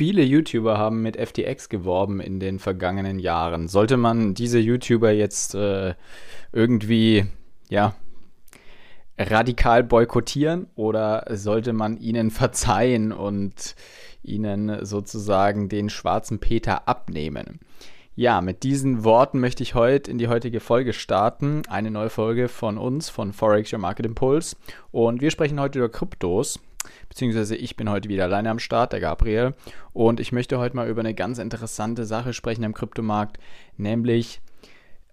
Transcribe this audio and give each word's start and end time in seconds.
Viele 0.00 0.22
YouTuber 0.22 0.78
haben 0.78 1.02
mit 1.02 1.18
FTX 1.18 1.68
geworben 1.68 2.20
in 2.20 2.40
den 2.40 2.58
vergangenen 2.58 3.18
Jahren. 3.18 3.68
Sollte 3.68 3.98
man 3.98 4.32
diese 4.32 4.58
YouTuber 4.58 5.10
jetzt 5.10 5.54
äh, 5.54 5.92
irgendwie, 6.54 7.26
ja, 7.68 7.94
radikal 9.18 9.84
boykottieren 9.84 10.68
oder 10.74 11.26
sollte 11.28 11.74
man 11.74 11.98
ihnen 11.98 12.30
verzeihen 12.30 13.12
und 13.12 13.74
ihnen 14.22 14.86
sozusagen 14.86 15.68
den 15.68 15.90
schwarzen 15.90 16.38
Peter 16.38 16.88
abnehmen? 16.88 17.60
Ja, 18.14 18.40
mit 18.40 18.62
diesen 18.62 19.04
Worten 19.04 19.38
möchte 19.38 19.62
ich 19.62 19.74
heute 19.74 20.10
in 20.10 20.16
die 20.16 20.28
heutige 20.28 20.60
Folge 20.60 20.94
starten. 20.94 21.60
Eine 21.68 21.90
neue 21.90 22.08
Folge 22.08 22.48
von 22.48 22.78
uns, 22.78 23.10
von 23.10 23.34
Forex 23.34 23.70
Your 23.70 23.80
Market 23.80 24.06
Impulse. 24.06 24.56
Und 24.92 25.20
wir 25.20 25.30
sprechen 25.30 25.60
heute 25.60 25.78
über 25.78 25.90
Kryptos. 25.90 26.58
Beziehungsweise 27.08 27.56
ich 27.56 27.76
bin 27.76 27.90
heute 27.90 28.08
wieder 28.08 28.24
alleine 28.24 28.50
am 28.50 28.58
Start, 28.58 28.92
der 28.92 29.00
Gabriel. 29.00 29.54
Und 29.92 30.20
ich 30.20 30.32
möchte 30.32 30.58
heute 30.58 30.76
mal 30.76 30.88
über 30.88 31.00
eine 31.00 31.14
ganz 31.14 31.38
interessante 31.38 32.04
Sache 32.04 32.32
sprechen 32.32 32.62
im 32.62 32.74
Kryptomarkt, 32.74 33.38
nämlich 33.76 34.40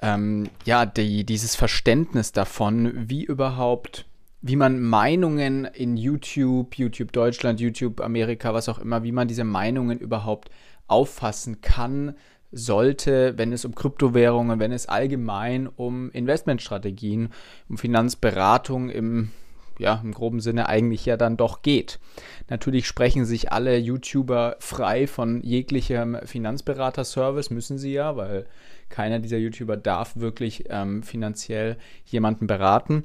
ähm, 0.02 0.49
ja, 0.66 0.85
die, 0.85 1.26
dieses 1.26 1.55
Verständnis 1.55 2.31
davon, 2.31 2.91
wie 3.09 3.23
überhaupt, 3.23 4.05
wie 4.41 4.55
man 4.55 4.80
Meinungen 4.80 5.66
in 5.66 5.98
YouTube, 5.98 6.77
YouTube 6.77 7.12
Deutschland, 7.12 7.59
YouTube 7.59 8.02
Amerika, 8.02 8.54
was 8.54 8.70
auch 8.70 8.79
immer, 8.79 9.04
wie 9.04 9.12
man 9.12 9.27
diese 9.27 9.43
Meinungen 9.43 9.98
überhaupt 9.98 10.49
auffassen 10.88 11.62
kann, 11.62 12.15
sollte, 12.52 13.38
wenn 13.38 13.52
es 13.52 13.65
um 13.65 13.76
Kryptowährungen, 13.76 14.59
wenn 14.59 14.71
es 14.71 14.88
allgemein 14.88 15.68
um 15.68 16.12
Investmentstrategien, 16.12 17.29
um 17.68 17.77
Finanzberatung 17.77 18.90
im 18.90 19.31
ja, 19.80 19.99
im 20.04 20.13
groben 20.13 20.40
Sinne 20.40 20.70
eigentlich 20.70 21.05
ja 21.05 21.17
dann 21.17 21.38
doch 21.38 21.62
geht. 21.62 21.99
Natürlich 22.49 22.88
sprechen 22.88 23.26
sich 23.26 23.52
alle 23.52 23.77
YouTuber 23.77 24.58
frei 24.59 25.08
von 25.08 25.41
jeglichem 25.41 26.18
Finanzberater-Service, 26.23 27.49
müssen 27.49 27.77
sie 27.77 27.94
ja, 27.94 28.16
weil 28.16 28.45
keiner 28.90 29.20
dieser 29.20 29.38
YouTuber 29.38 29.77
darf 29.77 30.16
wirklich 30.16 30.66
ähm, 30.70 31.04
finanziell 31.04 31.77
jemanden 32.05 32.48
beraten. 32.48 33.04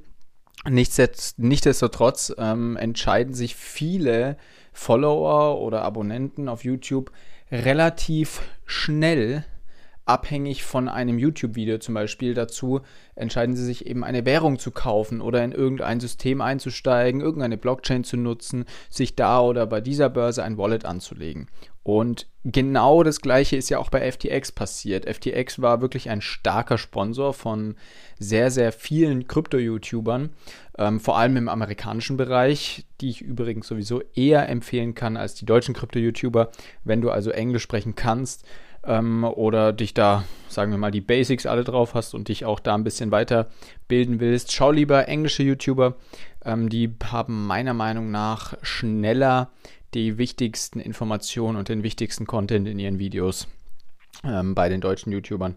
Nichtsdestotrotz 0.65 2.33
ähm, 2.39 2.77
entscheiden 2.77 3.35
sich 3.35 3.57
viele 3.57 4.37
Follower 4.73 5.61
oder 5.61 5.83
Abonnenten 5.83 6.49
auf 6.49 6.65
YouTube 6.65 7.11
relativ 7.51 8.43
schnell 8.65 9.45
abhängig 10.05 10.65
von 10.65 10.89
einem 10.89 11.19
YouTube-Video 11.19 11.79
zum 11.79 11.95
Beispiel 11.95 12.35
dazu, 12.35 12.81
entscheiden 13.15 13.57
sie 13.57 13.65
sich 13.65 13.87
eben 13.87 14.05
eine 14.05 14.25
Währung 14.25 14.59
zu 14.59 14.71
kaufen 14.71 15.21
oder 15.21 15.45
in 15.45 15.53
irgendein 15.53 16.01
System 16.01 16.41
einzusteigen, 16.41 17.21
irgendeine 17.21 17.57
Blockchain 17.57 18.05
zu 18.05 18.17
nutzen, 18.17 18.65
sich 18.91 19.17
da 19.17 19.41
oder 19.41 19.67
bei 19.67 19.81
dieser 19.81 20.09
Börse 20.09 20.43
ein 20.43 20.59
Wallet 20.59 20.85
anzulegen. 20.85 21.49
Und 21.85 22.29
genau 22.45 23.03
das 23.03 23.21
gleiche 23.21 23.57
ist 23.57 23.69
ja 23.69 23.79
auch 23.79 23.91
bei 23.91 24.11
FTX 24.11 24.53
passiert. 24.53 25.05
FTX 25.13 25.61
war 25.61 25.81
wirklich 25.81 26.11
ein 26.11 26.21
starker 26.21 26.79
Sponsor 26.79 27.35
von 27.35 27.75
sehr, 28.21 28.53
sehr 28.53 28.71
vielen 28.71 29.27
Krypto-YouTubern, 29.27 30.31
ähm, 30.79 31.01
vor 31.01 31.19
allem 31.19 31.37
im 31.37 31.49
amerikanischen 31.49 32.17
Bereich, 32.17 32.87
die 33.01 33.11
ich 33.11 33.21
übrigens 33.21 33.67
sowieso 33.67 34.01
eher 34.15 34.49
empfehlen 34.49 34.95
kann 34.95 35.17
als 35.17 35.35
die 35.35 35.45
deutschen 35.45 35.75
Krypto-YouTuber. 35.75 36.53
Wenn 36.85 37.01
du 37.01 37.11
also 37.11 37.31
Englisch 37.31 37.65
sprechen 37.65 37.97
kannst, 37.97 38.47
ähm, 38.85 39.25
oder 39.25 39.73
dich 39.73 39.95
da, 39.95 40.25
sagen 40.49 40.71
wir 40.71 40.79
mal, 40.79 40.91
die 40.91 41.01
Basics 41.01 41.47
alle 41.47 41.65
drauf 41.65 41.95
hast 41.95 42.15
und 42.15 42.29
dich 42.29 42.45
auch 42.45 42.61
da 42.61 42.75
ein 42.75 42.85
bisschen 42.85 43.11
weiterbilden 43.11 44.21
willst, 44.21 44.53
schau 44.53 44.71
lieber 44.71 45.09
englische 45.09 45.43
YouTuber. 45.43 45.95
Ähm, 46.45 46.69
die 46.69 46.95
haben 47.05 47.47
meiner 47.47 47.75
Meinung 47.75 48.11
nach 48.11 48.55
schneller 48.63 49.51
die 49.95 50.19
wichtigsten 50.19 50.81
Informationen 50.81 51.59
und 51.59 51.69
den 51.69 51.83
wichtigsten 51.83 52.27
Content 52.27 52.67
in 52.67 52.79
ihren 52.79 52.99
Videos 52.99 53.47
ähm, 54.25 54.55
bei 54.55 54.69
den 54.69 54.81
deutschen 54.81 55.13
YouTubern 55.13 55.57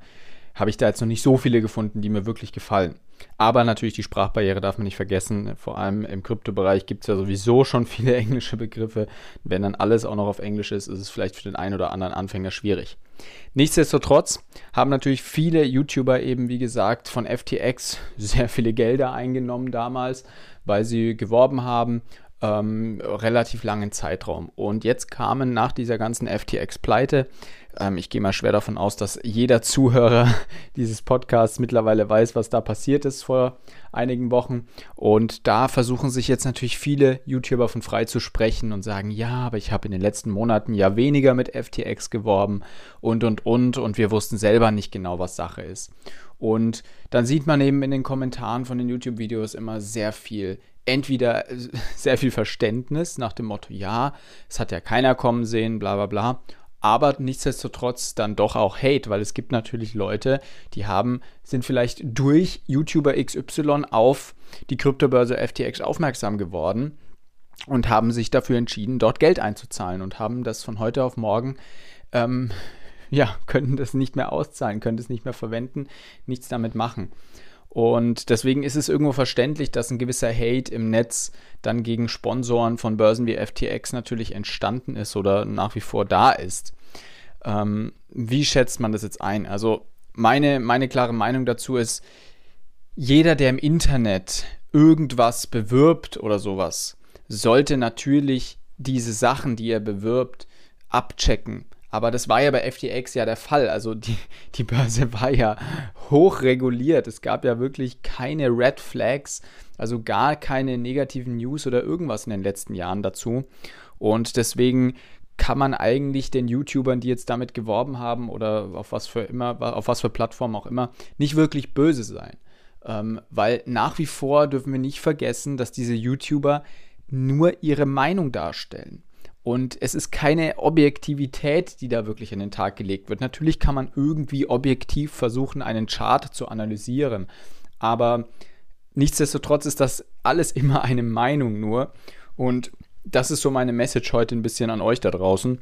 habe 0.55 0.69
ich 0.69 0.77
da 0.77 0.87
jetzt 0.87 1.01
noch 1.01 1.07
nicht 1.07 1.21
so 1.21 1.37
viele 1.37 1.61
gefunden, 1.61 2.01
die 2.01 2.09
mir 2.09 2.25
wirklich 2.25 2.53
gefallen. 2.53 2.95
Aber 3.37 3.63
natürlich 3.63 3.95
die 3.95 4.03
Sprachbarriere 4.03 4.61
darf 4.61 4.77
man 4.77 4.85
nicht 4.85 4.95
vergessen. 4.95 5.55
Vor 5.55 5.77
allem 5.77 6.05
im 6.05 6.23
Kryptobereich 6.23 6.85
gibt 6.85 7.03
es 7.03 7.07
ja 7.07 7.15
sowieso 7.15 7.63
schon 7.63 7.85
viele 7.85 8.15
englische 8.17 8.57
Begriffe. 8.57 9.07
Wenn 9.43 9.61
dann 9.61 9.75
alles 9.75 10.05
auch 10.05 10.15
noch 10.15 10.27
auf 10.27 10.39
Englisch 10.39 10.71
ist, 10.71 10.87
ist 10.87 10.99
es 10.99 11.09
vielleicht 11.09 11.35
für 11.35 11.43
den 11.43 11.55
einen 11.55 11.75
oder 11.75 11.91
anderen 11.91 12.13
Anfänger 12.13 12.51
schwierig. 12.51 12.97
Nichtsdestotrotz 13.53 14.43
haben 14.73 14.89
natürlich 14.89 15.21
viele 15.21 15.63
YouTuber 15.63 16.21
eben, 16.21 16.49
wie 16.49 16.59
gesagt, 16.59 17.07
von 17.07 17.25
FTX 17.25 17.97
sehr 18.17 18.49
viele 18.49 18.73
Gelder 18.73 19.13
eingenommen 19.13 19.71
damals, 19.71 20.23
weil 20.65 20.83
sie 20.83 21.15
geworben 21.15 21.63
haben 21.63 22.01
ähm, 22.41 23.01
relativ 23.03 23.63
langen 23.63 23.91
Zeitraum. 23.91 24.51
Und 24.55 24.83
jetzt 24.83 25.09
kamen 25.09 25.53
nach 25.53 25.71
dieser 25.71 25.97
ganzen 25.97 26.27
FTX-Pleite, 26.27 27.27
ähm, 27.79 27.97
ich 27.97 28.09
gehe 28.09 28.21
mal 28.21 28.33
schwer 28.33 28.51
davon 28.51 28.77
aus, 28.77 28.95
dass 28.95 29.19
jeder 29.23 29.61
Zuhörer 29.61 30.33
dieses 30.75 31.01
Podcasts 31.01 31.59
mittlerweile 31.59 32.09
weiß, 32.09 32.35
was 32.35 32.49
da 32.49 32.61
passiert 32.61 33.05
ist 33.05 33.23
vor 33.23 33.57
einigen 33.91 34.31
Wochen. 34.31 34.67
Und 34.95 35.47
da 35.47 35.67
versuchen 35.67 36.09
sich 36.09 36.27
jetzt 36.27 36.45
natürlich 36.45 36.77
viele 36.77 37.21
YouTuber 37.25 37.69
von 37.69 37.81
frei 37.81 38.05
zu 38.05 38.19
sprechen 38.19 38.71
und 38.71 38.83
sagen, 38.83 39.11
ja, 39.11 39.29
aber 39.29 39.57
ich 39.57 39.71
habe 39.71 39.87
in 39.87 39.91
den 39.91 40.01
letzten 40.01 40.31
Monaten 40.31 40.73
ja 40.73 40.95
weniger 40.95 41.33
mit 41.33 41.55
FTX 41.55 42.09
geworben 42.09 42.61
und, 43.01 43.23
und, 43.23 43.45
und. 43.45 43.77
Und 43.77 43.97
wir 43.97 44.11
wussten 44.11 44.37
selber 44.37 44.71
nicht 44.71 44.91
genau, 44.91 45.19
was 45.19 45.35
Sache 45.35 45.61
ist. 45.61 45.91
Und 46.37 46.83
dann 47.09 47.25
sieht 47.25 47.47
man 47.47 47.61
eben 47.61 47.81
in 47.83 47.91
den 47.91 48.03
Kommentaren 48.03 48.65
von 48.65 48.77
den 48.77 48.89
YouTube-Videos 48.89 49.53
immer 49.53 49.79
sehr 49.79 50.11
viel 50.11 50.59
entweder 50.85 51.45
sehr 51.95 52.17
viel 52.17 52.31
Verständnis 52.31 53.17
nach 53.17 53.33
dem 53.33 53.47
Motto, 53.47 53.73
ja, 53.73 54.13
es 54.49 54.59
hat 54.59 54.71
ja 54.71 54.79
keiner 54.79 55.15
kommen 55.15 55.45
sehen, 55.45 55.79
bla 55.79 55.95
bla 55.95 56.05
bla, 56.05 56.41
aber 56.85 57.15
nichtsdestotrotz 57.17 58.13
dann 58.13 58.35
doch 58.35 58.55
auch 58.55 58.77
Hate, 58.77 59.09
weil 59.09 59.19
es 59.19 59.33
gibt 59.33 59.51
natürlich 59.51 59.95
Leute, 59.95 60.39
die 60.75 60.85
haben, 60.85 61.21
sind 61.41 61.65
vielleicht 61.65 62.01
durch 62.03 62.61
YouTuber 62.67 63.13
XY 63.15 63.85
auf 63.89 64.35
die 64.69 64.77
Kryptobörse 64.77 65.35
FTX 65.35 65.81
aufmerksam 65.81 66.37
geworden 66.37 66.95
und 67.65 67.89
haben 67.89 68.11
sich 68.11 68.29
dafür 68.29 68.59
entschieden, 68.59 68.99
dort 68.99 69.19
Geld 69.19 69.39
einzuzahlen 69.39 70.03
und 70.03 70.19
haben 70.19 70.43
das 70.43 70.63
von 70.63 70.77
heute 70.77 71.03
auf 71.03 71.17
morgen 71.17 71.57
ähm, 72.11 72.51
ja, 73.09 73.35
können 73.47 73.77
das 73.77 73.95
nicht 73.95 74.15
mehr 74.15 74.31
auszahlen, 74.31 74.79
können 74.79 74.97
das 74.97 75.09
nicht 75.09 75.25
mehr 75.25 75.33
verwenden, 75.33 75.87
nichts 76.27 76.49
damit 76.49 76.75
machen. 76.75 77.11
Und 77.75 78.29
deswegen 78.29 78.63
ist 78.63 78.77
es 78.77 78.87
irgendwo 78.87 79.11
verständlich, 79.11 79.69
dass 79.69 79.91
ein 79.91 79.97
gewisser 79.97 80.33
Hate 80.33 80.73
im 80.73 80.89
Netz 80.91 81.33
dann 81.61 81.83
gegen 81.83 82.07
Sponsoren 82.07 82.77
von 82.77 82.95
Börsen 82.95 83.27
wie 83.27 83.35
FTX 83.35 83.91
natürlich 83.91 84.33
entstanden 84.33 84.95
ist 84.95 85.17
oder 85.17 85.43
nach 85.43 85.75
wie 85.75 85.81
vor 85.81 86.05
da 86.05 86.31
ist. 86.31 86.71
Ähm, 87.43 87.91
wie 88.07 88.45
schätzt 88.45 88.79
man 88.79 88.93
das 88.93 89.03
jetzt 89.03 89.19
ein? 89.19 89.45
Also 89.45 89.87
meine, 90.13 90.61
meine 90.61 90.87
klare 90.87 91.11
Meinung 91.11 91.45
dazu 91.45 91.75
ist, 91.75 92.01
jeder, 92.95 93.35
der 93.35 93.49
im 93.49 93.57
Internet 93.57 94.45
irgendwas 94.71 95.45
bewirbt 95.45 96.15
oder 96.15 96.39
sowas, 96.39 96.95
sollte 97.27 97.75
natürlich 97.75 98.57
diese 98.77 99.11
Sachen, 99.11 99.57
die 99.57 99.69
er 99.69 99.81
bewirbt, 99.81 100.47
abchecken. 100.87 101.65
Aber 101.95 102.11
das 102.11 102.27
war 102.27 102.41
ja 102.41 102.51
bei 102.51 102.69
FTX 102.69 103.13
ja 103.13 103.23
der 103.23 103.37
Fall. 103.37 103.69
Also 103.69 103.95
die, 103.95 104.17
die 104.55 104.65
Börse 104.65 105.13
war 105.13 105.31
ja 105.31 105.55
hochreguliert. 106.11 107.07
Es 107.07 107.21
gab 107.21 107.45
ja 107.45 107.57
wirklich 107.57 108.01
keine 108.01 108.49
Red 108.49 108.81
Flags, 108.81 109.41
also 109.77 110.03
gar 110.03 110.35
keine 110.35 110.77
negativen 110.77 111.37
News 111.37 111.65
oder 111.65 111.81
irgendwas 111.81 112.25
in 112.25 112.31
den 112.31 112.43
letzten 112.43 112.75
Jahren 112.75 113.01
dazu. 113.01 113.45
Und 113.97 114.35
deswegen 114.35 114.95
kann 115.37 115.57
man 115.57 115.73
eigentlich 115.73 116.31
den 116.31 116.49
YouTubern, 116.49 116.99
die 116.99 117.07
jetzt 117.07 117.29
damit 117.29 117.53
geworben 117.53 117.97
haben 117.97 118.29
oder 118.29 118.71
auf 118.73 118.91
was 118.91 119.07
für 119.07 119.21
immer, 119.21 119.61
auf 119.61 119.87
was 119.87 120.01
für 120.01 120.09
Plattformen 120.09 120.55
auch 120.55 120.65
immer, 120.65 120.91
nicht 121.17 121.37
wirklich 121.37 121.73
böse 121.73 122.03
sein. 122.03 122.35
Ähm, 122.83 123.21
weil 123.29 123.63
nach 123.65 123.99
wie 123.99 124.05
vor 124.05 124.47
dürfen 124.47 124.73
wir 124.73 124.79
nicht 124.79 124.99
vergessen, 124.99 125.55
dass 125.55 125.71
diese 125.71 125.93
YouTuber 125.93 126.65
nur 127.07 127.63
ihre 127.63 127.85
Meinung 127.85 128.33
darstellen. 128.33 129.01
Und 129.45 129.79
es 129.79 129.93
ist 129.93 130.09
keine 130.09 130.57
Objektivität, 130.57 131.79
die 131.79 131.87
da 131.87 132.07
wirklich 132.07 132.33
an 132.33 132.39
den 132.39 132.49
Tag 132.49 132.77
gelegt 132.77 133.09
wird. 133.09 133.21
Natürlich 133.21 133.59
kann 133.59 133.75
man 133.75 133.91
irgendwie 133.95 134.49
objektiv 134.49 135.11
versuchen, 135.11 135.61
einen 135.61 135.85
Chart 135.85 136.33
zu 136.33 136.47
analysieren. 136.47 137.27
Aber 137.77 138.27
nichtsdestotrotz 138.95 139.67
ist 139.67 139.79
das 139.79 140.03
alles 140.23 140.51
immer 140.51 140.83
eine 140.83 141.03
Meinung 141.03 141.59
nur. 141.59 141.93
Und 142.35 142.71
das 143.03 143.29
ist 143.29 143.41
so 143.41 143.51
meine 143.51 143.71
Message 143.71 144.11
heute 144.13 144.35
ein 144.35 144.41
bisschen 144.41 144.71
an 144.71 144.81
euch 144.81 144.99
da 144.99 145.11
draußen. 145.11 145.61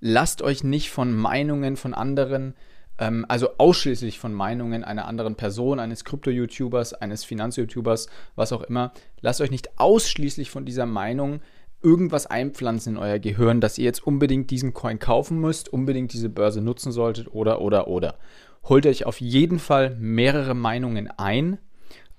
Lasst 0.00 0.40
euch 0.40 0.64
nicht 0.64 0.90
von 0.90 1.14
Meinungen 1.14 1.76
von 1.76 1.92
anderen, 1.92 2.54
ähm, 2.98 3.26
also 3.28 3.50
ausschließlich 3.58 4.18
von 4.18 4.32
Meinungen 4.32 4.84
einer 4.84 5.06
anderen 5.06 5.34
Person, 5.34 5.80
eines 5.80 6.06
Krypto-YouTubers, 6.06 6.94
eines 6.94 7.24
Finanz-YouTubers, 7.24 8.08
was 8.36 8.54
auch 8.54 8.62
immer, 8.62 8.94
lasst 9.20 9.42
euch 9.42 9.50
nicht 9.50 9.78
ausschließlich 9.78 10.48
von 10.48 10.64
dieser 10.64 10.86
Meinung 10.86 11.42
irgendwas 11.84 12.26
einpflanzen 12.26 12.94
in 12.94 12.98
euer 12.98 13.18
Gehirn, 13.18 13.60
dass 13.60 13.78
ihr 13.78 13.84
jetzt 13.84 14.06
unbedingt 14.06 14.50
diesen 14.50 14.74
Coin 14.74 14.98
kaufen 14.98 15.40
müsst, 15.40 15.72
unbedingt 15.72 16.12
diese 16.12 16.30
Börse 16.30 16.60
nutzen 16.60 16.90
solltet 16.90 17.32
oder, 17.32 17.60
oder, 17.60 17.88
oder. 17.88 18.16
Holt 18.64 18.86
euch 18.86 19.04
auf 19.06 19.20
jeden 19.20 19.58
Fall 19.58 19.96
mehrere 20.00 20.54
Meinungen 20.54 21.08
ein. 21.18 21.58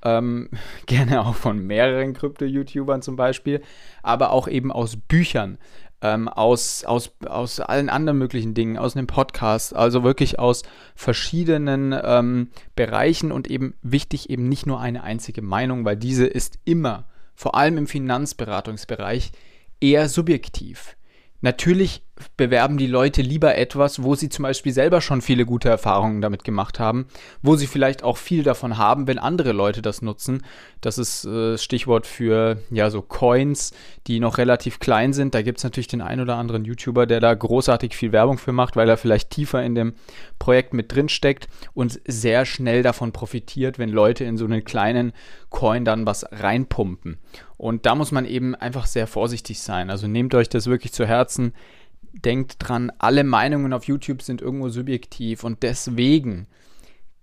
Ähm, 0.03 0.49
gerne 0.85 1.25
auch 1.25 1.35
von 1.35 1.59
mehreren 1.59 2.13
Krypto-YouTubern 2.13 3.01
zum 3.01 3.15
Beispiel, 3.15 3.61
aber 4.03 4.31
auch 4.31 4.47
eben 4.47 4.71
aus 4.71 4.95
Büchern. 4.95 5.57
ähm, 6.01 6.27
aus, 6.27 6.83
aus, 6.83 7.11
aus 7.25 7.59
allen 7.59 7.89
anderen 7.89 8.19
möglichen 8.19 8.53
Dingen, 8.53 8.77
aus 8.77 8.95
einem 8.95 9.07
Podcast, 9.07 9.75
also 9.75 10.03
wirklich 10.03 10.37
aus 10.37 10.63
verschiedenen 10.93 11.95
ähm, 12.03 12.49
Bereichen 12.75 13.31
und 13.31 13.49
eben 13.49 13.73
wichtig 13.81 14.29
eben 14.29 14.47
nicht 14.47 14.67
nur 14.67 14.79
eine 14.79 15.03
einzige 15.03 15.41
Meinung, 15.41 15.83
weil 15.85 15.97
diese 15.97 16.27
ist 16.27 16.59
immer, 16.65 17.05
vor 17.33 17.55
allem 17.55 17.77
im 17.77 17.87
Finanzberatungsbereich, 17.87 19.31
eher 19.79 20.09
subjektiv. 20.09 20.95
Natürlich 21.41 22.01
bewerben 22.37 22.77
die 22.77 22.87
Leute 22.87 23.21
lieber 23.21 23.55
etwas, 23.55 24.01
wo 24.01 24.15
sie 24.15 24.29
zum 24.29 24.43
Beispiel 24.43 24.71
selber 24.71 25.01
schon 25.01 25.21
viele 25.21 25.45
gute 25.45 25.67
Erfahrungen 25.67 26.21
damit 26.21 26.45
gemacht 26.45 26.79
haben, 26.79 27.07
wo 27.41 27.55
sie 27.55 27.67
vielleicht 27.67 28.03
auch 28.03 28.17
viel 28.17 28.41
davon 28.41 28.77
haben, 28.77 29.05
wenn 29.05 29.19
andere 29.19 29.51
Leute 29.51 29.81
das 29.81 30.01
nutzen. 30.01 30.43
Das 30.79 30.97
ist 30.97 31.25
äh, 31.25 31.57
Stichwort 31.57 32.07
für 32.07 32.57
ja 32.71 32.89
so 32.89 33.01
Coins, 33.01 33.73
die 34.07 34.21
noch 34.21 34.37
relativ 34.37 34.79
klein 34.79 35.11
sind. 35.11 35.35
Da 35.35 35.41
gibt 35.41 35.57
es 35.57 35.63
natürlich 35.65 35.87
den 35.87 36.01
einen 36.01 36.21
oder 36.21 36.37
anderen 36.37 36.63
YouTuber, 36.63 37.05
der 37.05 37.19
da 37.19 37.33
großartig 37.33 37.95
viel 37.95 38.13
Werbung 38.13 38.37
für 38.37 38.53
macht, 38.53 38.77
weil 38.77 38.87
er 38.87 38.97
vielleicht 38.97 39.29
tiefer 39.29 39.61
in 39.61 39.75
dem 39.75 39.93
Projekt 40.39 40.73
mit 40.73 40.95
drin 40.95 41.09
steckt 41.09 41.49
und 41.73 41.99
sehr 42.07 42.45
schnell 42.45 42.81
davon 42.81 43.11
profitiert, 43.11 43.77
wenn 43.77 43.89
Leute 43.89 44.23
in 44.23 44.37
so 44.37 44.45
einen 44.45 44.63
kleinen 44.63 45.11
Coin 45.49 45.83
dann 45.83 46.05
was 46.05 46.25
reinpumpen. 46.31 47.17
Und 47.57 47.85
da 47.85 47.95
muss 47.95 48.11
man 48.11 48.25
eben 48.25 48.53
einfach 48.55 48.85
sehr 48.85 49.07
vorsichtig 49.07 49.61
sein. 49.61 49.89
Also 49.89 50.07
nehmt 50.07 50.35
euch 50.35 50.49
das 50.49 50.67
wirklich 50.67 50.91
zu 50.91 51.05
Herzen 51.05 51.53
denkt 52.21 52.55
dran, 52.59 52.91
alle 52.97 53.23
Meinungen 53.23 53.73
auf 53.73 53.85
YouTube 53.85 54.21
sind 54.21 54.41
irgendwo 54.41 54.69
subjektiv 54.69 55.43
und 55.43 55.63
deswegen 55.63 56.47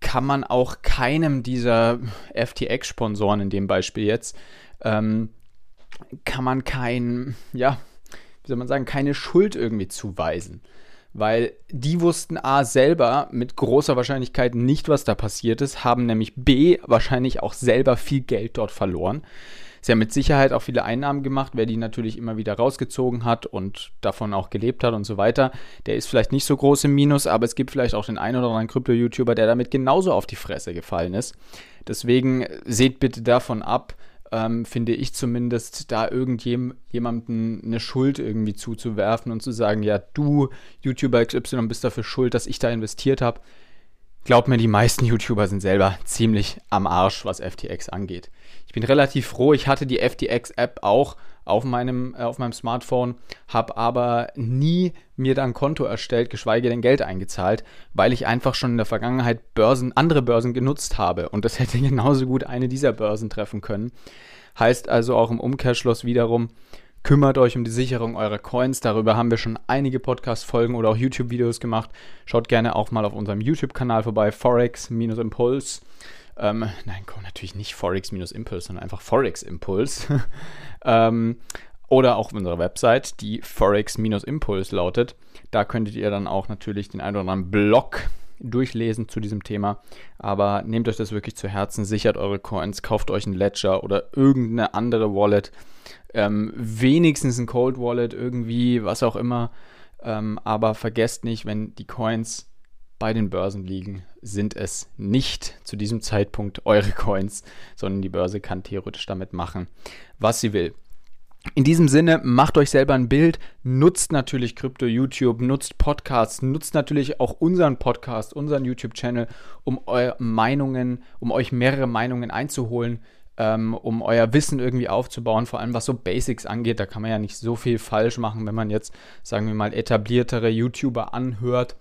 kann 0.01 0.25
man 0.25 0.45
auch 0.45 0.83
keinem 0.83 1.43
dieser 1.43 2.01
FTX-Sponsoren 2.35 3.41
in 3.41 3.51
dem 3.51 3.67
Beispiel 3.67 4.05
jetzt, 4.05 4.37
ähm, 4.83 5.31
kann 6.25 6.45
man 6.45 6.65
kein, 6.65 7.37
ja, 7.53 7.79
wie 8.43 8.49
soll 8.49 8.57
man 8.57 8.69
sagen, 8.69 8.85
keine 8.85 9.15
Schuld 9.15 9.55
irgendwie 9.55 9.89
zuweisen. 9.89 10.63
Weil 11.15 11.53
die 11.71 12.01
wussten 12.01 12.39
A 12.39 12.65
selber 12.65 13.29
mit 13.33 13.57
großer 13.57 13.97
Wahrscheinlichkeit 13.97 14.55
nicht, 14.55 14.89
was 14.89 15.05
da 15.05 15.15
passiert 15.15 15.61
ist, 15.61 15.85
haben 15.85 16.07
nämlich 16.07 16.35
B 16.37 16.79
wahrscheinlich 16.87 17.43
auch 17.43 17.53
selber 17.53 17.97
viel 17.97 18.21
Geld 18.21 18.57
dort 18.57 18.71
verloren. 18.71 19.23
Sie 19.85 19.91
haben 19.91 19.99
mit 19.99 20.13
Sicherheit 20.13 20.53
auch 20.53 20.63
viele 20.63 20.85
Einnahmen 20.85 21.25
gemacht. 21.25 21.53
Wer 21.55 21.67
die 21.67 21.77
natürlich 21.77 22.17
immer 22.17 22.37
wieder 22.37 22.55
rausgezogen 22.55 23.25
hat 23.25 23.47
und 23.47 23.91
davon 24.01 24.33
auch 24.33 24.49
gelebt 24.49 24.85
hat 24.85 24.95
und 24.95 25.05
so 25.05 25.17
weiter, 25.17 25.51
der 25.87 25.97
ist 25.97 26.07
vielleicht 26.07 26.31
nicht 26.31 26.45
so 26.45 26.57
groß 26.57 26.85
im 26.85 26.95
Minus, 26.95 27.27
aber 27.27 27.45
es 27.45 27.57
gibt 27.57 27.73
vielleicht 27.73 27.95
auch 27.95 28.07
den 28.07 28.17
einen 28.17 28.39
oder 28.39 28.47
anderen 28.47 28.69
Krypto-YouTuber, 28.69 29.35
der 29.35 29.49
damit 29.49 29.73
genauso 29.73 30.13
auf 30.13 30.27
die 30.27 30.37
Fresse 30.37 30.73
gefallen 30.73 31.15
ist. 31.15 31.35
Deswegen 31.89 32.47
seht 32.65 33.01
bitte 33.01 33.23
davon 33.23 33.61
ab, 33.61 33.97
ähm, 34.33 34.65
finde 34.65 34.95
ich 34.95 35.13
zumindest, 35.13 35.93
da 35.93 36.11
irgendjemandem 36.11 37.61
eine 37.65 37.81
Schuld 37.81 38.19
irgendwie 38.19 38.55
zuzuwerfen 38.55 39.31
und 39.31 39.43
zu 39.43 39.53
sagen, 39.53 39.83
ja, 39.83 39.99
du, 39.99 40.49
YouTuber 40.81 41.25
XY, 41.25 41.67
bist 41.69 41.85
dafür 41.85 42.03
schuld, 42.03 42.35
dass 42.35 42.47
ich 42.47 42.59
da 42.59 42.71
investiert 42.71 43.21
habe. 43.21 43.41
Glaubt 44.25 44.47
mir, 44.47 44.57
die 44.57 44.69
meisten 44.69 45.05
YouTuber 45.05 45.49
sind 45.49 45.61
selber 45.61 45.99
ziemlich 46.05 46.59
am 46.71 46.87
Arsch, 46.87 47.25
was 47.25 47.41
FTX 47.41 47.89
angeht. 47.89 48.31
Ich 48.69 48.73
bin 48.73 48.85
relativ 48.85 49.27
froh, 49.27 49.53
ich 49.53 49.67
hatte 49.67 49.85
die 49.85 49.99
FTX-App 49.99 50.79
auch 50.83 51.17
auf 51.45 51.65
meinem, 51.65 52.15
äh, 52.17 52.23
auf 52.23 52.39
meinem 52.39 52.53
Smartphone, 52.53 53.17
habe 53.49 53.77
aber 53.77 54.29
nie 54.37 54.93
mir 55.17 55.35
dann 55.35 55.55
Konto 55.55 55.83
erstellt, 55.83 56.31
geschweige 56.31 56.69
denn 56.69 56.83
Geld 56.83 57.03
eingezahlt, 57.03 57.65
weil 57.95 58.13
ich 58.13 58.25
einfach 58.25 58.55
schon 58.55 58.71
in 58.71 58.77
der 58.77 58.87
Vergangenheit 58.87 59.55
Börsen, 59.55 59.97
andere 59.97 60.23
Börsen 60.23 60.55
genutzt 60.55 60.99
habe. 60.99 61.29
Und 61.31 61.45
das 61.45 61.59
hätte 61.59 61.79
genauso 61.79 62.27
gut 62.27 62.45
eine 62.45 62.69
dieser 62.69 62.93
Börsen 62.93 63.29
treffen 63.29 63.61
können. 63.61 63.91
Heißt 64.57 64.89
also 64.89 65.17
auch 65.17 65.33
im 65.33 65.41
Umkehrschluss 65.41 66.05
wiederum, 66.05 66.51
Kümmert 67.03 67.37
euch 67.37 67.57
um 67.57 67.65
die 67.65 67.71
Sicherung 67.73 68.15
eurer 68.15 68.39
Coins. 68.39 68.79
Darüber 68.79 69.17
haben 69.17 69.29
wir 69.33 69.37
schon 69.37 69.59
einige 69.67 69.99
Podcast-Folgen 69.99 70.77
oder 70.77 70.91
auch 70.91 70.97
YouTube-Videos 70.97 71.59
gemacht. 71.59 71.91
Schaut 72.27 72.49
gerne 72.49 72.77
auch 72.77 72.93
mal 72.93 73.05
auf 73.05 73.13
unserem 73.13 73.41
YouTube-Kanal 73.41 74.05
vorbei, 74.05 74.31
Forex-Impuls. 74.31 75.81
Ähm, 76.37 76.61
nein, 76.85 77.03
komm, 77.05 77.25
natürlich 77.25 77.57
nicht 77.57 77.75
Forex-Impuls, 77.75 78.67
sondern 78.67 78.85
einfach 78.85 79.01
Forex-Impuls. 79.01 80.07
ähm, 80.85 81.39
oder 81.89 82.17
auch 82.17 82.27
auf 82.27 82.35
unserer 82.35 82.61
Website, 82.61 83.21
die 83.21 83.43
Forex-Impuls 83.43 84.71
lautet. 84.71 85.17
Da 85.51 85.65
könntet 85.65 85.97
ihr 85.97 86.09
dann 86.09 86.29
auch 86.29 86.49
natürlich 86.49 86.89
den 86.89 87.01
einen 87.01 87.17
oder 87.17 87.33
anderen 87.33 87.51
Blog 87.51 88.03
durchlesen 88.43 89.09
zu 89.09 89.21
diesem 89.21 89.43
Thema. 89.43 89.83
Aber 90.19 90.63
nehmt 90.63 90.89
euch 90.89 90.97
das 90.97 91.13
wirklich 91.13 91.37
zu 91.37 91.49
Herzen, 91.49 91.85
sichert 91.85 92.17
eure 92.17 92.39
Coins, 92.39 92.83
kauft 92.83 93.11
euch 93.11 93.27
ein 93.27 93.33
Ledger 93.33 93.85
oder 93.85 94.09
irgendeine 94.15 94.75
andere 94.75 95.15
Wallet 95.15 95.53
ähm, 96.15 96.53
wenigstens 96.55 97.39
ein 97.39 97.47
Cold 97.47 97.79
Wallet 97.79 98.15
irgendwie, 98.15 98.85
was 98.85 99.03
auch 99.03 99.17
immer. 99.17 99.51
Ähm, 100.03 100.39
aber 100.45 100.75
vergesst 100.75 101.25
nicht, 101.25 101.47
wenn 101.47 101.75
die 101.77 101.87
Coins 101.87 102.49
bei 102.99 103.13
den 103.13 103.31
Börsen 103.31 103.65
liegen, 103.65 104.05
sind 104.21 104.55
es 104.57 104.89
nicht 104.97 105.59
zu 105.65 105.77
diesem 105.77 106.01
Zeitpunkt 106.01 106.67
eure 106.67 106.93
Coins, 106.93 107.43
sondern 107.77 108.03
die 108.03 108.09
Börse 108.09 108.41
kann 108.41 108.63
theoretisch 108.63 109.07
damit 109.07 109.33
machen, 109.33 109.69
was 110.19 110.41
sie 110.41 110.53
will. 110.53 110.75
In 111.55 111.65
diesem 111.65 111.89
Sinne, 111.89 112.21
macht 112.23 112.57
euch 112.57 112.71
selber 112.71 112.95
ein 112.95 113.09
Bild, 113.09 113.39
nutzt 113.63 114.13
natürlich 114.13 114.55
Krypto 114.55 114.87
YouTube, 114.87 115.41
nutzt 115.41 115.77
Podcasts, 115.77 116.41
nutzt 116.41 116.75
natürlich 116.75 117.19
auch 117.21 117.33
unseren 117.41 117.79
Podcast, 117.79 118.33
unseren 118.33 118.65
YouTube-Channel, 118.65 119.27
um 119.65 119.81
eure 119.87 120.17
Meinungen, 120.19 121.03
um 121.19 121.33
euch 121.33 121.51
mehrere 121.51 121.87
Meinungen 121.87 122.31
einzuholen 122.31 123.01
ähm, 123.37 123.75
um 123.75 124.03
euer 124.03 124.33
Wissen 124.33 124.59
irgendwie 124.59 124.89
aufzubauen, 124.89 125.47
vor 125.47 125.61
allem 125.61 125.75
was 125.75 125.87
so 125.87 125.95
Basics 125.95 126.47
angeht. 126.47 126.81
Da 126.81 126.87
kann 126.87 127.03
man 127.03 127.11
ja 127.11 127.19
nicht 127.19 127.37
so 127.37 127.57
viel 127.57 127.79
falsch 127.79 128.19
machen, 128.19 128.47
wenn 128.47 128.55
man 128.55 128.71
jetzt, 128.71 128.93
sagen 129.23 129.47
wir 129.47 129.55
mal, 129.55 129.73
etabliertere 129.73 130.49
YouTuber 130.49 131.15
anhört. 131.15 131.77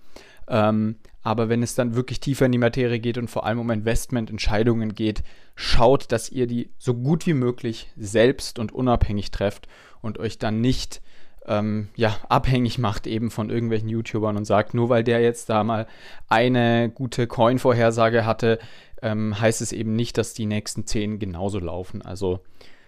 Ähm, 0.48 0.96
aber 1.22 1.48
wenn 1.48 1.62
es 1.62 1.74
dann 1.74 1.94
wirklich 1.94 2.20
tiefer 2.20 2.46
in 2.46 2.52
die 2.52 2.58
Materie 2.58 2.98
geht 2.98 3.16
und 3.16 3.28
vor 3.28 3.46
allem 3.46 3.60
um 3.60 3.70
Investmententscheidungen 3.70 4.94
geht, 4.94 5.22
schaut, 5.54 6.10
dass 6.10 6.30
ihr 6.30 6.46
die 6.46 6.70
so 6.78 6.94
gut 6.94 7.26
wie 7.26 7.34
möglich 7.34 7.90
selbst 7.96 8.58
und 8.58 8.72
unabhängig 8.72 9.30
trefft 9.30 9.68
und 10.00 10.18
euch 10.18 10.38
dann 10.38 10.60
nicht 10.60 11.00
ähm, 11.46 11.88
ja, 11.96 12.16
abhängig 12.28 12.78
macht 12.78 13.06
eben 13.06 13.30
von 13.30 13.50
irgendwelchen 13.50 13.88
YouTubern 13.88 14.36
und 14.36 14.44
sagt, 14.44 14.74
nur 14.74 14.88
weil 14.88 15.04
der 15.04 15.20
jetzt 15.20 15.48
da 15.48 15.64
mal 15.64 15.86
eine 16.28 16.90
gute 16.90 17.26
Coin-Vorhersage 17.26 18.24
hatte, 18.24 18.58
ähm, 19.00 19.38
heißt 19.40 19.60
es 19.60 19.72
eben 19.72 19.96
nicht, 19.96 20.18
dass 20.18 20.34
die 20.34 20.46
nächsten 20.46 20.86
zehn 20.86 21.18
genauso 21.18 21.58
laufen. 21.58 22.02
Also 22.02 22.40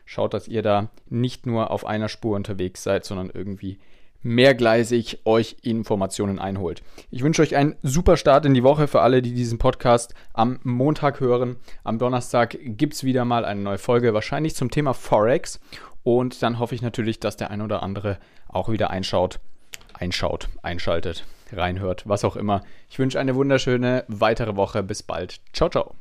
schaut, 0.05 0.35
dass 0.35 0.47
ihr 0.47 0.63
da 0.63 0.91
nicht 1.09 1.47
nur 1.47 1.71
auf 1.71 1.85
einer 1.85 2.09
Spur 2.09 2.37
unterwegs 2.37 2.83
seid, 2.83 3.05
sondern 3.05 3.31
irgendwie 3.31 3.79
mehrgleisig 4.25 5.21
euch 5.25 5.57
Informationen 5.63 6.41
einholt. 6.41 6.83
Ich 7.11 7.23
wünsche 7.23 7.43
euch 7.43 7.55
einen 7.55 7.77
super 7.83 8.17
Start 8.17 8.45
in 8.47 8.55
die 8.55 8.65
Woche 8.65 8.89
für 8.89 9.03
alle, 9.03 9.23
die 9.23 9.35
diesen 9.35 9.59
Podcast 9.59 10.15
am 10.33 10.59
Montag 10.65 11.21
hören. 11.21 11.57
Am 11.85 11.99
Donnerstag 11.99 12.57
gibt 12.61 12.95
es 12.95 13.05
wieder 13.05 13.25
mal 13.25 13.45
eine 13.45 13.61
neue 13.61 13.79
Folge, 13.79 14.15
wahrscheinlich 14.15 14.57
zum 14.57 14.71
Thema 14.71 14.95
Forex. 14.95 15.61
Und 16.03 16.43
dann 16.43 16.59
hoffe 16.59 16.75
ich 16.75 16.83
natürlich, 16.83 17.21
dass 17.21 17.37
der 17.37 17.51
ein 17.51 17.63
oder 17.63 17.83
andere 17.83 18.19
auch 18.49 18.69
wieder 18.69 18.91
einschaut, 18.91 19.41
einschaut, 19.93 20.49
einschaltet, 20.63 21.25
reinhört, 21.53 22.03
was 22.07 22.25
auch 22.25 22.37
immer. 22.37 22.63
Ich 22.91 22.99
wünsche 22.99 23.21
eine 23.21 23.35
wunderschöne 23.35 24.05
weitere 24.09 24.57
Woche. 24.57 24.83
Bis 24.83 25.03
bald. 25.03 25.41
Ciao, 25.53 25.69
ciao. 25.69 25.95